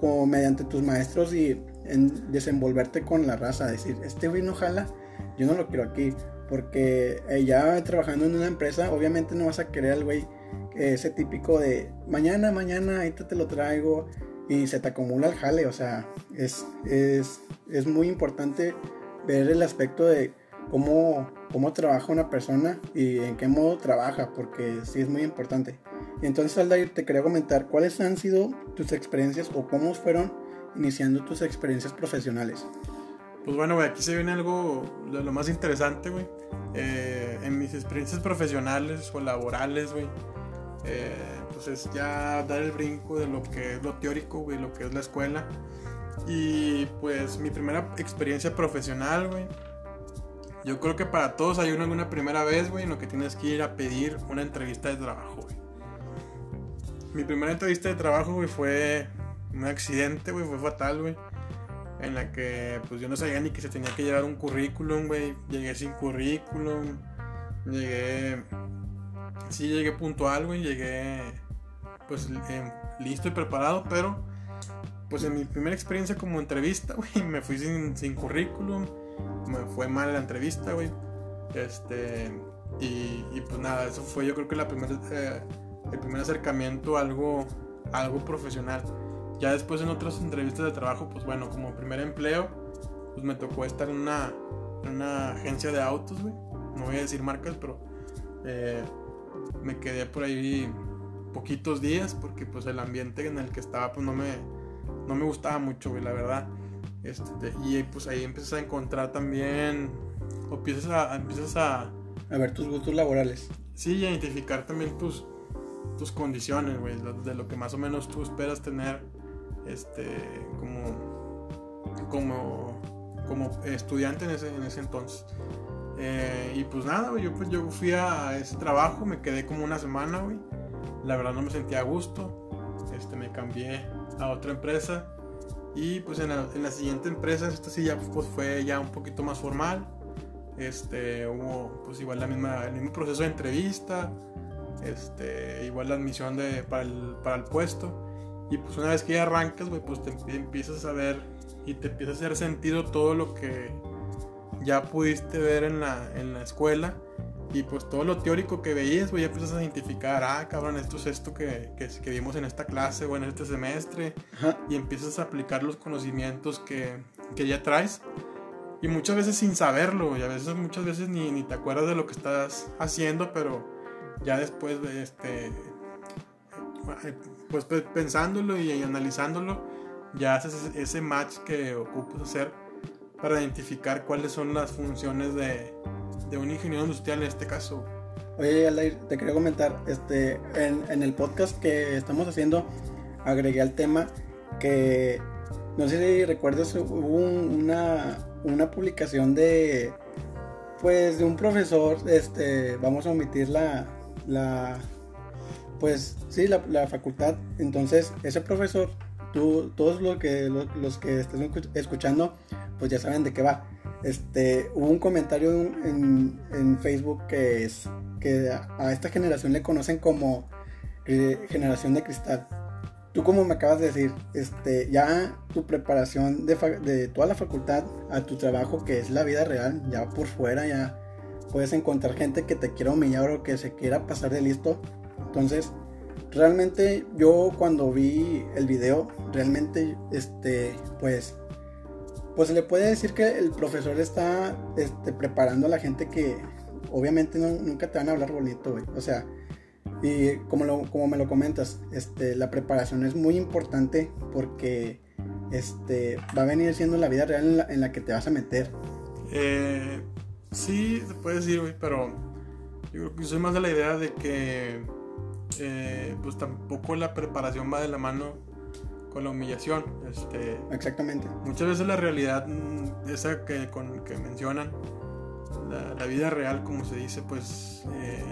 como 0.00 0.26
mediante 0.26 0.64
tus 0.64 0.82
maestros 0.82 1.34
y 1.34 1.62
en 1.88 2.30
desenvolverte 2.30 3.02
con 3.02 3.26
la 3.26 3.36
raza. 3.36 3.66
Decir, 3.66 3.96
este 4.04 4.28
güey 4.28 4.42
no 4.42 4.54
jala, 4.54 4.86
yo 5.36 5.46
no 5.46 5.54
lo 5.54 5.68
quiero 5.68 5.84
aquí. 5.84 6.14
Porque 6.48 7.22
eh, 7.28 7.44
ya 7.44 7.82
trabajando 7.84 8.24
en 8.24 8.34
una 8.34 8.46
empresa, 8.46 8.90
obviamente 8.92 9.34
no 9.34 9.46
vas 9.46 9.58
a 9.58 9.68
querer 9.68 9.92
al 9.92 10.04
güey 10.04 10.26
ese 10.74 11.10
típico 11.10 11.58
de 11.58 11.90
mañana, 12.06 12.52
mañana, 12.52 12.98
ahorita 12.98 13.28
te 13.28 13.34
lo 13.34 13.46
traigo 13.46 14.06
y 14.48 14.66
se 14.66 14.80
te 14.80 14.88
acumula 14.88 15.28
el 15.28 15.34
jale. 15.34 15.66
O 15.66 15.72
sea, 15.72 16.08
es, 16.34 16.64
es, 16.86 17.40
es 17.70 17.86
muy 17.86 18.08
importante 18.08 18.74
ver 19.26 19.50
el 19.50 19.62
aspecto 19.62 20.04
de 20.04 20.32
cómo, 20.70 21.30
cómo 21.52 21.72
trabaja 21.72 22.12
una 22.12 22.30
persona 22.30 22.80
y 22.94 23.18
en 23.18 23.36
qué 23.36 23.48
modo 23.48 23.76
trabaja, 23.78 24.32
porque 24.34 24.80
sí 24.84 25.00
es 25.00 25.08
muy 25.08 25.22
importante. 25.22 25.78
Entonces, 26.22 26.56
Aldair, 26.58 26.94
te 26.94 27.04
quería 27.04 27.22
comentar 27.22 27.68
cuáles 27.68 28.00
han 28.00 28.16
sido 28.16 28.50
tus 28.74 28.92
experiencias 28.92 29.50
o 29.54 29.66
cómo 29.68 29.94
fueron 29.94 30.32
iniciando 30.76 31.24
tus 31.24 31.42
experiencias 31.42 31.92
profesionales. 31.92 32.66
Pues 33.44 33.56
bueno, 33.56 33.80
aquí 33.80 34.02
se 34.02 34.14
viene 34.14 34.32
algo 34.32 34.84
de 35.10 35.22
lo 35.22 35.32
más 35.32 35.48
interesante, 35.48 36.10
güey. 36.10 36.28
Eh, 36.74 37.38
en 37.42 37.58
mis 37.58 37.72
experiencias 37.72 38.20
profesionales 38.20 39.10
o 39.14 39.20
laborales, 39.20 39.92
güey, 39.92 40.06
eh, 40.84 41.14
pues 41.52 41.68
es 41.68 41.90
ya 41.94 42.42
dar 42.42 42.60
el 42.60 42.72
brinco 42.72 43.18
de 43.18 43.26
lo 43.26 43.42
que 43.42 43.76
es 43.76 43.82
lo 43.82 43.94
teórico, 43.94 44.40
güey, 44.40 44.58
lo 44.58 44.72
que 44.72 44.84
es 44.84 44.92
la 44.92 45.00
escuela. 45.00 45.46
Y 46.26 46.86
pues 47.00 47.38
mi 47.38 47.50
primera 47.50 47.94
experiencia 47.96 48.54
profesional, 48.54 49.28
güey. 49.28 49.46
Yo 50.64 50.80
creo 50.80 50.96
que 50.96 51.06
para 51.06 51.36
todos 51.36 51.58
hay 51.58 51.72
una, 51.72 51.86
una 51.86 52.10
primera 52.10 52.44
vez, 52.44 52.70
güey, 52.70 52.84
en 52.84 52.90
lo 52.90 52.98
que 52.98 53.06
tienes 53.06 53.36
que 53.36 53.46
ir 53.46 53.62
a 53.62 53.76
pedir 53.76 54.18
una 54.28 54.42
entrevista 54.42 54.90
de 54.90 54.96
trabajo, 54.96 55.42
güey. 55.42 55.56
Mi 57.14 57.24
primera 57.24 57.52
entrevista 57.52 57.88
de 57.88 57.94
trabajo, 57.94 58.34
güey, 58.34 58.48
fue 58.48 59.08
un 59.52 59.64
accidente, 59.64 60.32
güey, 60.32 60.44
fue 60.44 60.58
fatal, 60.58 61.02
güey 61.02 61.16
en 62.00 62.14
la 62.14 62.30
que 62.32 62.80
pues 62.88 63.00
yo 63.00 63.08
no 63.08 63.16
sabía 63.16 63.40
ni 63.40 63.50
que 63.50 63.60
se 63.60 63.68
tenía 63.68 63.94
que 63.94 64.04
llevar 64.04 64.24
un 64.24 64.36
currículum, 64.36 65.06
güey. 65.06 65.34
Llegué 65.48 65.74
sin 65.74 65.92
currículum. 65.92 66.98
Llegué... 67.66 68.44
Sí, 69.48 69.68
llegué 69.68 69.92
puntual, 69.92 70.46
güey. 70.46 70.62
Llegué 70.62 71.20
pues 72.06 72.28
listo 73.00 73.28
y 73.28 73.30
preparado, 73.32 73.84
pero 73.88 74.24
pues 75.10 75.24
en 75.24 75.34
mi 75.34 75.44
primera 75.44 75.74
experiencia 75.74 76.16
como 76.16 76.38
entrevista, 76.40 76.94
güey, 76.96 77.26
me 77.26 77.42
fui 77.42 77.58
sin, 77.58 77.96
sin 77.96 78.14
currículum. 78.14 78.86
Me 79.48 79.58
fue 79.74 79.88
mal 79.88 80.12
la 80.12 80.18
entrevista, 80.18 80.72
güey. 80.72 80.90
Este... 81.54 82.30
Y, 82.80 83.40
pues 83.48 83.58
nada, 83.58 83.86
eso 83.86 84.02
fue 84.02 84.26
yo 84.26 84.34
creo 84.34 84.46
que 84.46 84.54
la 84.54 84.68
primera, 84.68 85.00
eh, 85.10 85.42
el 85.90 85.98
primer 85.98 86.20
acercamiento 86.20 86.96
algo, 86.96 87.46
algo 87.92 88.24
profesional. 88.24 88.84
Ya 89.40 89.52
después 89.52 89.80
en 89.80 89.88
otras 89.88 90.20
entrevistas 90.20 90.66
de 90.66 90.72
trabajo, 90.72 91.08
pues 91.08 91.24
bueno, 91.24 91.48
como 91.48 91.74
primer 91.74 92.00
empleo, 92.00 92.48
pues 93.14 93.24
me 93.24 93.34
tocó 93.34 93.64
estar 93.64 93.88
en 93.88 93.96
una, 93.96 94.32
en 94.84 94.96
una 94.96 95.32
agencia 95.32 95.70
de 95.70 95.80
autos, 95.80 96.20
güey. 96.20 96.34
No 96.76 96.86
voy 96.86 96.96
a 96.96 97.00
decir 97.00 97.22
marcas, 97.22 97.56
pero 97.60 97.78
eh, 98.44 98.82
me 99.62 99.78
quedé 99.78 100.06
por 100.06 100.24
ahí 100.24 100.72
poquitos 101.32 101.80
días 101.80 102.14
porque 102.14 102.46
pues 102.46 102.66
el 102.66 102.78
ambiente 102.78 103.26
en 103.26 103.38
el 103.38 103.50
que 103.50 103.60
estaba 103.60 103.92
pues 103.92 104.04
no 104.04 104.12
me, 104.12 104.36
no 105.06 105.14
me 105.14 105.24
gustaba 105.24 105.58
mucho, 105.58 105.90
güey, 105.90 106.02
la 106.02 106.12
verdad. 106.12 106.48
Este, 107.02 107.52
y 107.64 107.82
pues 107.84 108.06
ahí 108.06 108.24
empiezas 108.24 108.54
a 108.54 108.60
encontrar 108.60 109.12
también, 109.12 109.90
o 110.50 110.56
empiezas 110.56 110.90
a, 110.90 111.16
empiezas 111.16 111.56
a... 111.56 111.90
A 112.30 112.36
ver 112.36 112.52
tus 112.52 112.66
gustos 112.66 112.94
laborales. 112.94 113.48
Sí, 113.74 113.96
y 113.96 114.04
a 114.04 114.10
identificar 114.10 114.66
también 114.66 114.98
tus, 114.98 115.24
tus 115.96 116.12
condiciones, 116.12 116.78
güey, 116.78 116.96
de 117.24 117.34
lo 117.34 117.48
que 117.48 117.56
más 117.56 117.72
o 117.74 117.78
menos 117.78 118.08
tú 118.08 118.22
esperas 118.22 118.60
tener, 118.60 119.02
este, 119.68 120.46
como, 120.58 121.48
como, 122.10 122.80
como 123.26 123.50
estudiante 123.64 124.24
en 124.24 124.32
ese, 124.32 124.54
en 124.54 124.62
ese 124.62 124.80
entonces. 124.80 125.24
Eh, 125.98 126.54
y 126.56 126.64
pues 126.64 126.84
nada, 126.84 127.18
yo, 127.18 127.32
pues, 127.32 127.48
yo 127.50 127.68
fui 127.70 127.92
a 127.92 128.38
ese 128.38 128.56
trabajo, 128.56 129.04
me 129.04 129.20
quedé 129.20 129.46
como 129.46 129.64
una 129.64 129.78
semana, 129.78 130.20
güey. 130.20 130.38
La 131.04 131.16
verdad 131.16 131.32
no 131.32 131.42
me 131.42 131.50
sentía 131.50 131.80
a 131.80 131.82
gusto. 131.82 132.50
Este, 132.96 133.16
me 133.16 133.30
cambié 133.32 133.84
a 134.18 134.30
otra 134.30 134.52
empresa. 134.52 135.06
Y 135.74 136.00
pues 136.00 136.18
en 136.18 136.30
la, 136.30 136.46
en 136.54 136.62
la 136.62 136.70
siguiente 136.70 137.08
empresa, 137.08 137.48
esta 137.48 137.70
sí 137.70 137.84
ya 137.84 137.98
pues, 137.98 138.26
fue 138.28 138.64
ya 138.64 138.80
un 138.80 138.88
poquito 138.88 139.22
más 139.22 139.38
formal. 139.38 139.86
Este, 140.56 141.26
hubo 141.26 141.82
pues 141.84 142.00
igual 142.00 142.18
la 142.18 142.26
misma, 142.26 142.64
el 142.64 142.72
mismo 142.72 142.92
proceso 142.92 143.22
de 143.22 143.28
entrevista. 143.28 144.10
Este, 144.82 145.66
igual 145.66 145.88
la 145.88 145.96
admisión 145.96 146.36
de, 146.36 146.62
para, 146.62 146.82
el, 146.82 147.16
para 147.22 147.36
el 147.36 147.44
puesto. 147.44 148.07
Y 148.50 148.58
pues 148.58 148.76
una 148.78 148.88
vez 148.88 149.02
que 149.02 149.14
ya 149.14 149.24
arrancas, 149.24 149.68
güey, 149.68 149.80
pues 149.84 150.02
te 150.02 150.10
empiezas 150.34 150.84
a 150.84 150.92
ver 150.92 151.20
y 151.66 151.74
te 151.74 151.88
empieza 151.88 152.12
a 152.12 152.14
hacer 152.14 152.36
sentido 152.36 152.84
todo 152.86 153.14
lo 153.14 153.34
que 153.34 153.70
ya 154.64 154.82
pudiste 154.84 155.38
ver 155.38 155.64
en 155.64 155.80
la, 155.80 156.10
en 156.16 156.32
la 156.32 156.42
escuela. 156.42 156.94
Y 157.52 157.62
pues 157.62 157.88
todo 157.88 158.04
lo 158.04 158.18
teórico 158.18 158.60
que 158.60 158.74
veías, 158.74 159.10
pues 159.10 159.22
ya 159.22 159.28
empiezas 159.28 159.56
a 159.56 159.62
identificar, 159.62 160.22
ah, 160.22 160.48
cabrón, 160.48 160.76
esto 160.76 160.96
es 160.96 161.06
esto 161.06 161.32
que, 161.32 161.70
que, 161.78 162.10
vimos 162.10 162.36
en 162.36 162.44
esta 162.44 162.66
clase 162.66 163.06
o 163.06 163.16
en 163.16 163.24
este 163.24 163.46
semestre. 163.46 164.14
Y 164.68 164.76
empiezas 164.76 165.18
a 165.18 165.22
aplicar 165.22 165.62
los 165.62 165.76
conocimientos 165.76 166.58
que, 166.58 166.98
que, 167.34 167.46
ya 167.46 167.62
traes. 167.62 168.02
Y 168.82 168.88
muchas 168.88 169.16
veces 169.16 169.36
sin 169.36 169.56
saberlo, 169.56 170.16
y 170.18 170.22
a 170.22 170.28
veces 170.28 170.54
muchas 170.54 170.84
veces 170.84 171.08
ni, 171.08 171.30
ni 171.30 171.42
te 171.42 171.54
acuerdas 171.54 171.86
de 171.86 171.94
lo 171.94 172.06
que 172.06 172.12
estás 172.12 172.70
haciendo, 172.78 173.32
pero 173.32 173.66
ya 174.24 174.38
después, 174.38 174.78
este, 174.84 175.50
pues 177.50 177.64
pensándolo 177.64 178.58
y, 178.58 178.82
analizándolo, 178.82 179.62
ya 180.14 180.34
haces 180.34 180.70
ese 180.74 181.00
match 181.00 181.38
que 181.38 181.74
ocupas 181.74 182.22
hacer 182.22 182.52
para 183.20 183.40
identificar 183.40 184.04
cuáles 184.04 184.32
son 184.32 184.54
las 184.54 184.70
funciones 184.70 185.34
de, 185.34 185.74
de 186.30 186.38
un 186.38 186.50
ingeniero 186.50 186.84
industrial 186.84 187.22
en 187.22 187.28
este 187.28 187.46
caso. 187.46 187.84
Oye, 188.38 188.68
Alair, 188.68 188.94
te 189.08 189.18
quería 189.18 189.34
comentar, 189.34 189.82
este, 189.86 190.40
en, 190.54 190.84
en, 190.88 191.02
el 191.02 191.12
podcast 191.12 191.58
que 191.58 191.96
estamos 191.96 192.28
haciendo, 192.28 192.64
agregué 193.24 193.60
al 193.60 193.74
tema 193.74 194.06
que, 194.60 195.20
no 195.76 195.88
sé 195.88 195.98
si 195.98 196.24
recuerdas, 196.24 196.72
hubo 196.76 196.96
una, 196.96 198.18
una 198.44 198.70
publicación 198.70 199.34
de, 199.34 199.92
pues, 200.80 201.18
de 201.18 201.24
un 201.24 201.34
profesor, 201.36 201.98
este, 202.08 202.76
vamos 202.76 203.06
a 203.06 203.10
omitir 203.10 203.48
la, 203.48 203.86
la 204.28 204.78
pues, 205.80 206.16
sí, 206.28 206.46
la, 206.46 206.86
facultad, 206.86 207.36
entonces, 207.58 208.12
ese 208.22 208.40
profesor, 208.40 208.90
tú, 209.32 209.72
todos 209.76 210.00
los 210.00 210.18
que, 210.18 210.48
los, 210.48 210.66
los 210.76 210.98
que 210.98 211.20
estén 211.20 211.50
escuchando, 211.74 212.34
pues 212.78 212.90
ya 212.90 212.98
saben 212.98 213.24
de 213.24 213.32
qué 213.32 213.42
va. 213.42 213.64
Este, 214.02 214.70
hubo 214.74 214.86
un 214.86 214.98
comentario 214.98 215.50
en, 215.50 216.40
en 216.52 216.78
Facebook 216.78 217.26
que 217.26 217.64
es 217.64 217.88
que 218.20 218.50
a, 218.50 218.92
esta 218.92 219.08
generación 219.08 219.52
le 219.52 219.62
conocen 219.62 219.98
como 219.98 220.48
eh, 221.06 221.46
generación 221.48 221.94
de 221.94 222.02
cristal. 222.02 222.46
Tú 223.12 223.24
como 223.24 223.44
me 223.44 223.54
acabas 223.54 223.80
de 223.80 223.86
decir, 223.86 224.12
este, 224.34 224.90
ya 224.90 225.36
tu 225.52 225.66
preparación 225.66 226.46
de, 226.46 226.54
de 226.54 227.08
toda 227.08 227.26
la 227.26 227.34
facultad 227.34 227.84
a 228.10 228.20
tu 228.20 228.36
trabajo 228.36 228.84
que 228.84 228.98
es 228.98 229.10
la 229.10 229.24
vida 229.24 229.44
real, 229.44 229.82
ya 229.90 230.08
por 230.08 230.26
fuera 230.26 230.66
ya 230.66 230.98
puedes 231.50 231.72
encontrar 231.72 232.14
gente 232.14 232.44
que 232.44 232.54
te 232.54 232.74
quiera 232.74 232.92
humillar 232.92 233.30
o 233.30 233.42
que 233.42 233.56
se 233.56 233.74
quiera 233.74 234.06
pasar 234.06 234.30
de 234.30 234.42
listo. 234.42 234.80
Entonces, 235.26 235.72
realmente 236.30 237.06
yo 237.16 237.52
cuando 237.56 237.92
vi 237.92 238.44
el 238.54 238.66
video, 238.66 239.08
realmente, 239.32 239.96
este, 240.12 240.74
pues 241.00 241.34
pues 242.38 242.46
se 242.46 242.54
le 242.54 242.62
puede 242.62 242.88
decir 242.88 243.14
que 243.14 243.36
el 243.36 243.50
profesor 243.50 243.98
está 243.98 244.56
este, 244.76 245.12
preparando 245.12 245.66
a 245.66 245.70
la 245.70 245.80
gente 245.80 246.08
que 246.08 246.36
obviamente 246.92 247.36
nunca 247.36 247.90
te 247.90 247.98
van 247.98 248.08
a 248.08 248.12
hablar 248.12 248.30
bonito, 248.30 248.70
güey. 248.70 248.84
O 248.94 249.00
sea, 249.00 249.26
y 250.04 250.36
como, 250.48 250.64
lo, 250.64 250.82
como 250.88 251.08
me 251.08 251.16
lo 251.16 251.26
comentas, 251.26 251.80
este, 251.90 252.36
la 252.36 252.48
preparación 252.48 253.04
es 253.04 253.16
muy 253.16 253.36
importante 253.36 254.12
porque 254.32 255.00
este, 255.50 256.18
va 256.38 256.42
a 256.42 256.44
venir 256.44 256.72
siendo 256.74 256.96
la 256.96 257.08
vida 257.08 257.24
real 257.24 257.66
en 257.68 257.80
la, 257.80 257.90
que 257.90 258.00
te 258.00 258.12
vas 258.12 258.28
a 258.28 258.30
meter. 258.30 258.70
Eh, 259.32 260.00
sí, 260.52 261.02
se 261.08 261.14
puede 261.14 261.40
decir, 261.40 261.60
güey, 261.60 261.74
pero 261.76 262.12
yo 262.92 263.06
creo 263.06 263.16
que 263.16 263.24
soy 263.24 263.40
más 263.40 263.52
de 263.52 263.60
la 263.60 263.70
idea 263.70 263.96
de 263.96 264.14
que 264.14 264.80
eh, 265.60 266.16
pues 266.22 266.36
tampoco 266.36 266.96
la 266.96 267.14
preparación 267.14 267.72
va 267.72 267.80
de 267.80 267.88
la 267.88 267.98
mano 267.98 268.34
con 269.12 269.24
la 269.24 269.30
humillación. 269.30 269.84
Este, 270.10 270.58
Exactamente. 270.70 271.28
Muchas 271.44 271.68
veces 271.68 271.86
la 271.86 271.96
realidad, 271.96 272.46
mm, 272.46 273.08
esa 273.08 273.44
que, 273.44 273.70
con, 273.70 274.04
que 274.04 274.16
mencionan, 274.16 274.70
la, 275.70 276.06
vida 276.06 276.30
real, 276.30 276.62
como 276.62 276.84
se 276.84 276.96
dice, 276.96 277.22
pues, 277.22 277.84
eh, 277.92 278.24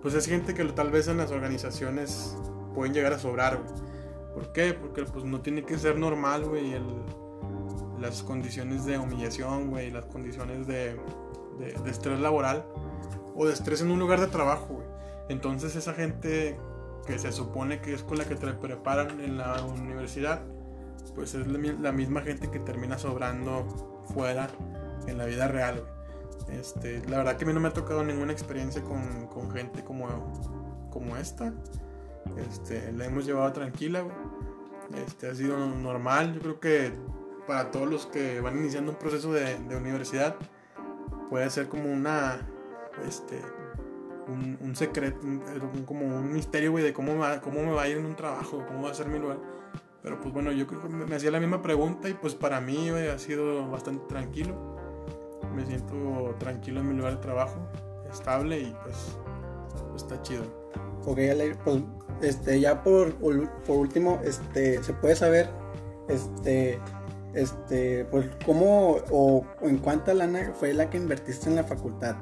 pues 0.00 0.14
es 0.14 0.26
gente 0.26 0.54
que 0.54 0.64
tal 0.66 0.90
vez 0.90 1.08
en 1.08 1.18
las 1.18 1.30
organizaciones 1.30 2.36
pueden 2.74 2.94
llegar 2.94 3.12
a 3.12 3.18
sobrar, 3.18 3.60
¿Por 4.34 4.52
qué? 4.52 4.72
Porque 4.72 5.04
pues 5.04 5.24
no 5.24 5.40
tiene 5.40 5.62
que 5.62 5.78
ser 5.78 5.98
normal, 5.98 6.44
güey, 6.44 6.74
las 8.00 8.22
condiciones 8.22 8.84
de 8.84 8.98
humillación, 8.98 9.70
güey, 9.70 9.90
las 9.90 10.06
condiciones 10.06 10.66
de, 10.66 10.96
de, 11.58 11.74
de 11.84 11.90
estrés 11.90 12.18
laboral 12.18 12.64
o 13.34 13.46
de 13.46 13.52
estrés 13.52 13.82
en 13.82 13.90
un 13.90 13.98
lugar 13.98 14.20
de 14.20 14.28
trabajo. 14.28 14.81
Entonces 15.28 15.76
esa 15.76 15.94
gente 15.94 16.58
que 17.06 17.18
se 17.18 17.32
supone 17.32 17.80
que 17.80 17.94
es 17.94 18.02
con 18.02 18.18
la 18.18 18.24
que 18.24 18.36
te 18.36 18.52
preparan 18.52 19.20
en 19.20 19.38
la 19.38 19.62
universidad, 19.62 20.42
pues 21.14 21.34
es 21.34 21.46
la 21.46 21.92
misma 21.92 22.22
gente 22.22 22.50
que 22.50 22.58
termina 22.58 22.98
sobrando 22.98 24.02
fuera 24.14 24.48
en 25.06 25.18
la 25.18 25.26
vida 25.26 25.48
real. 25.48 25.84
Este, 26.50 27.02
la 27.08 27.18
verdad 27.18 27.36
que 27.36 27.44
a 27.44 27.46
mí 27.46 27.54
no 27.54 27.60
me 27.60 27.68
ha 27.68 27.72
tocado 27.72 28.04
ninguna 28.04 28.32
experiencia 28.32 28.82
con, 28.82 29.26
con 29.28 29.50
gente 29.50 29.84
como, 29.84 30.06
como 30.90 31.16
esta. 31.16 31.52
Este, 32.36 32.92
la 32.92 33.06
hemos 33.06 33.26
llevado 33.26 33.52
tranquila, 33.52 34.04
Este, 35.06 35.28
ha 35.28 35.34
sido 35.34 35.56
normal. 35.58 36.34
Yo 36.34 36.40
creo 36.40 36.60
que 36.60 36.92
para 37.46 37.70
todos 37.70 37.88
los 37.88 38.06
que 38.06 38.40
van 38.40 38.58
iniciando 38.58 38.92
un 38.92 38.98
proceso 38.98 39.32
de, 39.32 39.56
universidad, 39.74 40.36
puede 41.30 41.48
ser 41.50 41.68
como 41.68 41.90
una, 41.90 42.46
este, 43.08 43.40
un, 44.28 44.76
secreto, 44.76 45.18
como 45.86 46.04
un 46.04 46.32
misterio, 46.32 46.70
güey, 46.70 46.84
de 46.84 46.92
cómo, 46.92 47.16
va, 47.16 47.40
cómo 47.40 47.62
me 47.62 47.72
va 47.72 47.82
a 47.82 47.88
ir 47.88 47.98
en 47.98 48.06
un 48.06 48.16
trabajo, 48.16 48.64
cómo 48.66 48.84
va 48.84 48.90
a 48.90 48.94
ser 48.94 49.08
mi 49.08 49.18
lugar. 49.18 49.38
Pero 50.02 50.20
pues 50.20 50.32
bueno, 50.32 50.50
yo 50.52 50.66
creo 50.66 50.82
que 50.82 50.88
me, 50.88 51.14
hacía 51.14 51.30
la 51.30 51.40
misma 51.40 51.62
pregunta 51.62 52.08
y 52.08 52.14
pues 52.14 52.34
para 52.34 52.60
mí 52.60 52.88
ha 52.88 53.18
sido 53.18 53.68
bastante 53.68 54.04
tranquilo. 54.06 54.54
Me 55.54 55.64
siento 55.66 56.34
tranquilo 56.38 56.80
en 56.80 56.88
mi 56.88 56.94
lugar 56.94 57.16
de 57.16 57.20
trabajo, 57.20 57.58
estable 58.10 58.60
y 58.60 58.76
pues, 58.82 59.16
está 59.96 60.20
chido. 60.22 60.42
Ok, 61.04 61.18
pues 61.64 61.82
este, 62.20 62.60
ya 62.60 62.82
por, 62.82 63.14
por 63.14 63.76
último, 63.76 64.20
este, 64.24 64.82
se 64.82 64.92
puede 64.94 65.16
saber, 65.16 65.50
este, 66.08 66.80
este, 67.34 68.04
pues 68.06 68.28
cómo 68.46 68.98
o 69.10 69.44
en 69.62 69.78
cuánta 69.78 70.14
lana 70.14 70.52
fue 70.54 70.72
la 70.72 70.90
que 70.90 70.96
invertiste 70.96 71.48
en 71.48 71.56
la 71.56 71.64
facultad 71.64 72.16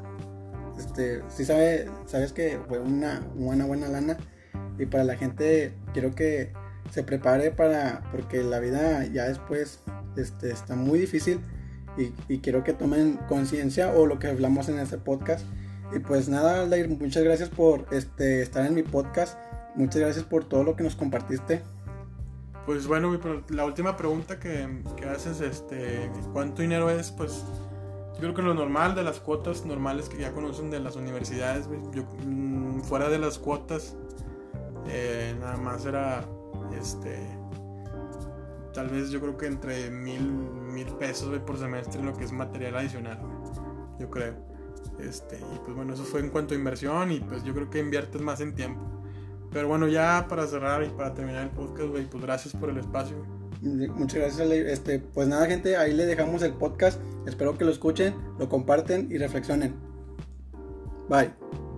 este, 0.80 1.22
sí 1.28 1.44
sabe, 1.44 1.88
sabes 2.06 2.32
que 2.32 2.58
fue 2.68 2.78
una, 2.78 3.20
buena, 3.34 3.66
buena 3.66 3.88
lana. 3.88 4.16
Y 4.78 4.86
para 4.86 5.04
la 5.04 5.16
gente 5.16 5.74
quiero 5.92 6.14
que 6.14 6.52
se 6.90 7.02
prepare 7.02 7.50
para, 7.50 8.02
porque 8.10 8.42
la 8.42 8.58
vida 8.58 9.04
ya 9.06 9.24
después 9.24 9.80
este, 10.16 10.50
está 10.50 10.74
muy 10.74 10.98
difícil 10.98 11.40
y, 12.28 12.38
quiero 12.38 12.64
que 12.64 12.72
tomen 12.72 13.18
conciencia 13.28 13.92
o 13.92 14.06
lo 14.06 14.18
que 14.18 14.28
hablamos 14.28 14.68
en 14.68 14.78
este 14.78 14.96
podcast. 14.96 15.44
Y 15.94 15.98
pues 15.98 16.28
nada, 16.28 16.62
Aldair, 16.62 16.88
muchas 16.88 17.22
gracias 17.22 17.48
por 17.48 17.86
este, 17.90 18.42
estar 18.42 18.64
en 18.64 18.74
mi 18.74 18.82
podcast. 18.82 19.38
Muchas 19.74 20.00
gracias 20.00 20.24
por 20.24 20.44
todo 20.44 20.64
lo 20.64 20.76
que 20.76 20.84
nos 20.84 20.96
compartiste. 20.96 21.62
Pues 22.64 22.86
bueno, 22.86 23.18
la 23.48 23.64
última 23.64 23.96
pregunta 23.96 24.38
que, 24.38 24.82
que 24.96 25.04
haces, 25.04 25.40
este, 25.40 26.10
¿cuánto 26.32 26.62
dinero 26.62 26.88
es? 26.90 27.10
Pues 27.10 27.44
yo 28.20 28.26
creo 28.26 28.34
que 28.34 28.42
lo 28.42 28.52
normal 28.52 28.94
de 28.94 29.02
las 29.02 29.18
cuotas 29.18 29.64
normales 29.64 30.10
que 30.10 30.18
ya 30.18 30.32
conocen 30.32 30.70
de 30.70 30.78
las 30.78 30.94
universidades, 30.94 31.66
mm, 32.26 32.80
fuera 32.80 33.08
de 33.08 33.18
las 33.18 33.38
cuotas, 33.38 33.96
eh, 34.86 35.34
nada 35.40 35.56
más 35.56 35.86
era, 35.86 36.26
este, 36.78 37.16
tal 38.74 38.88
vez 38.88 39.08
yo 39.10 39.22
creo 39.22 39.38
que 39.38 39.46
entre 39.46 39.90
mil, 39.90 40.20
mil 40.30 40.86
pesos 40.98 41.38
por 41.40 41.56
semestre 41.58 42.02
lo 42.02 42.12
que 42.14 42.24
es 42.24 42.32
material 42.32 42.76
adicional, 42.76 43.18
yo 43.98 44.10
creo. 44.10 44.34
Este, 44.98 45.38
y 45.38 45.58
pues 45.64 45.74
bueno, 45.74 45.94
eso 45.94 46.04
fue 46.04 46.20
en 46.20 46.28
cuanto 46.28 46.52
a 46.52 46.58
inversión 46.58 47.10
y 47.12 47.20
pues 47.20 47.42
yo 47.42 47.54
creo 47.54 47.70
que 47.70 47.78
inviertes 47.78 48.20
más 48.20 48.42
en 48.42 48.54
tiempo. 48.54 48.82
Pero 49.50 49.66
bueno, 49.66 49.88
ya 49.88 50.26
para 50.28 50.46
cerrar 50.46 50.84
y 50.84 50.90
para 50.90 51.14
terminar 51.14 51.44
el 51.44 51.50
podcast, 51.50 51.88
pues 51.88 52.22
gracias 52.22 52.54
por 52.54 52.68
el 52.68 52.76
espacio. 52.76 53.39
Muchas 53.62 54.38
gracias. 54.38 54.50
Este, 54.50 54.98
pues 54.98 55.28
nada, 55.28 55.46
gente, 55.46 55.76
ahí 55.76 55.92
le 55.92 56.06
dejamos 56.06 56.42
el 56.42 56.52
podcast. 56.52 57.00
Espero 57.26 57.58
que 57.58 57.64
lo 57.64 57.70
escuchen, 57.70 58.14
lo 58.38 58.48
comparten 58.48 59.08
y 59.10 59.18
reflexionen. 59.18 59.74
Bye. 61.08 61.69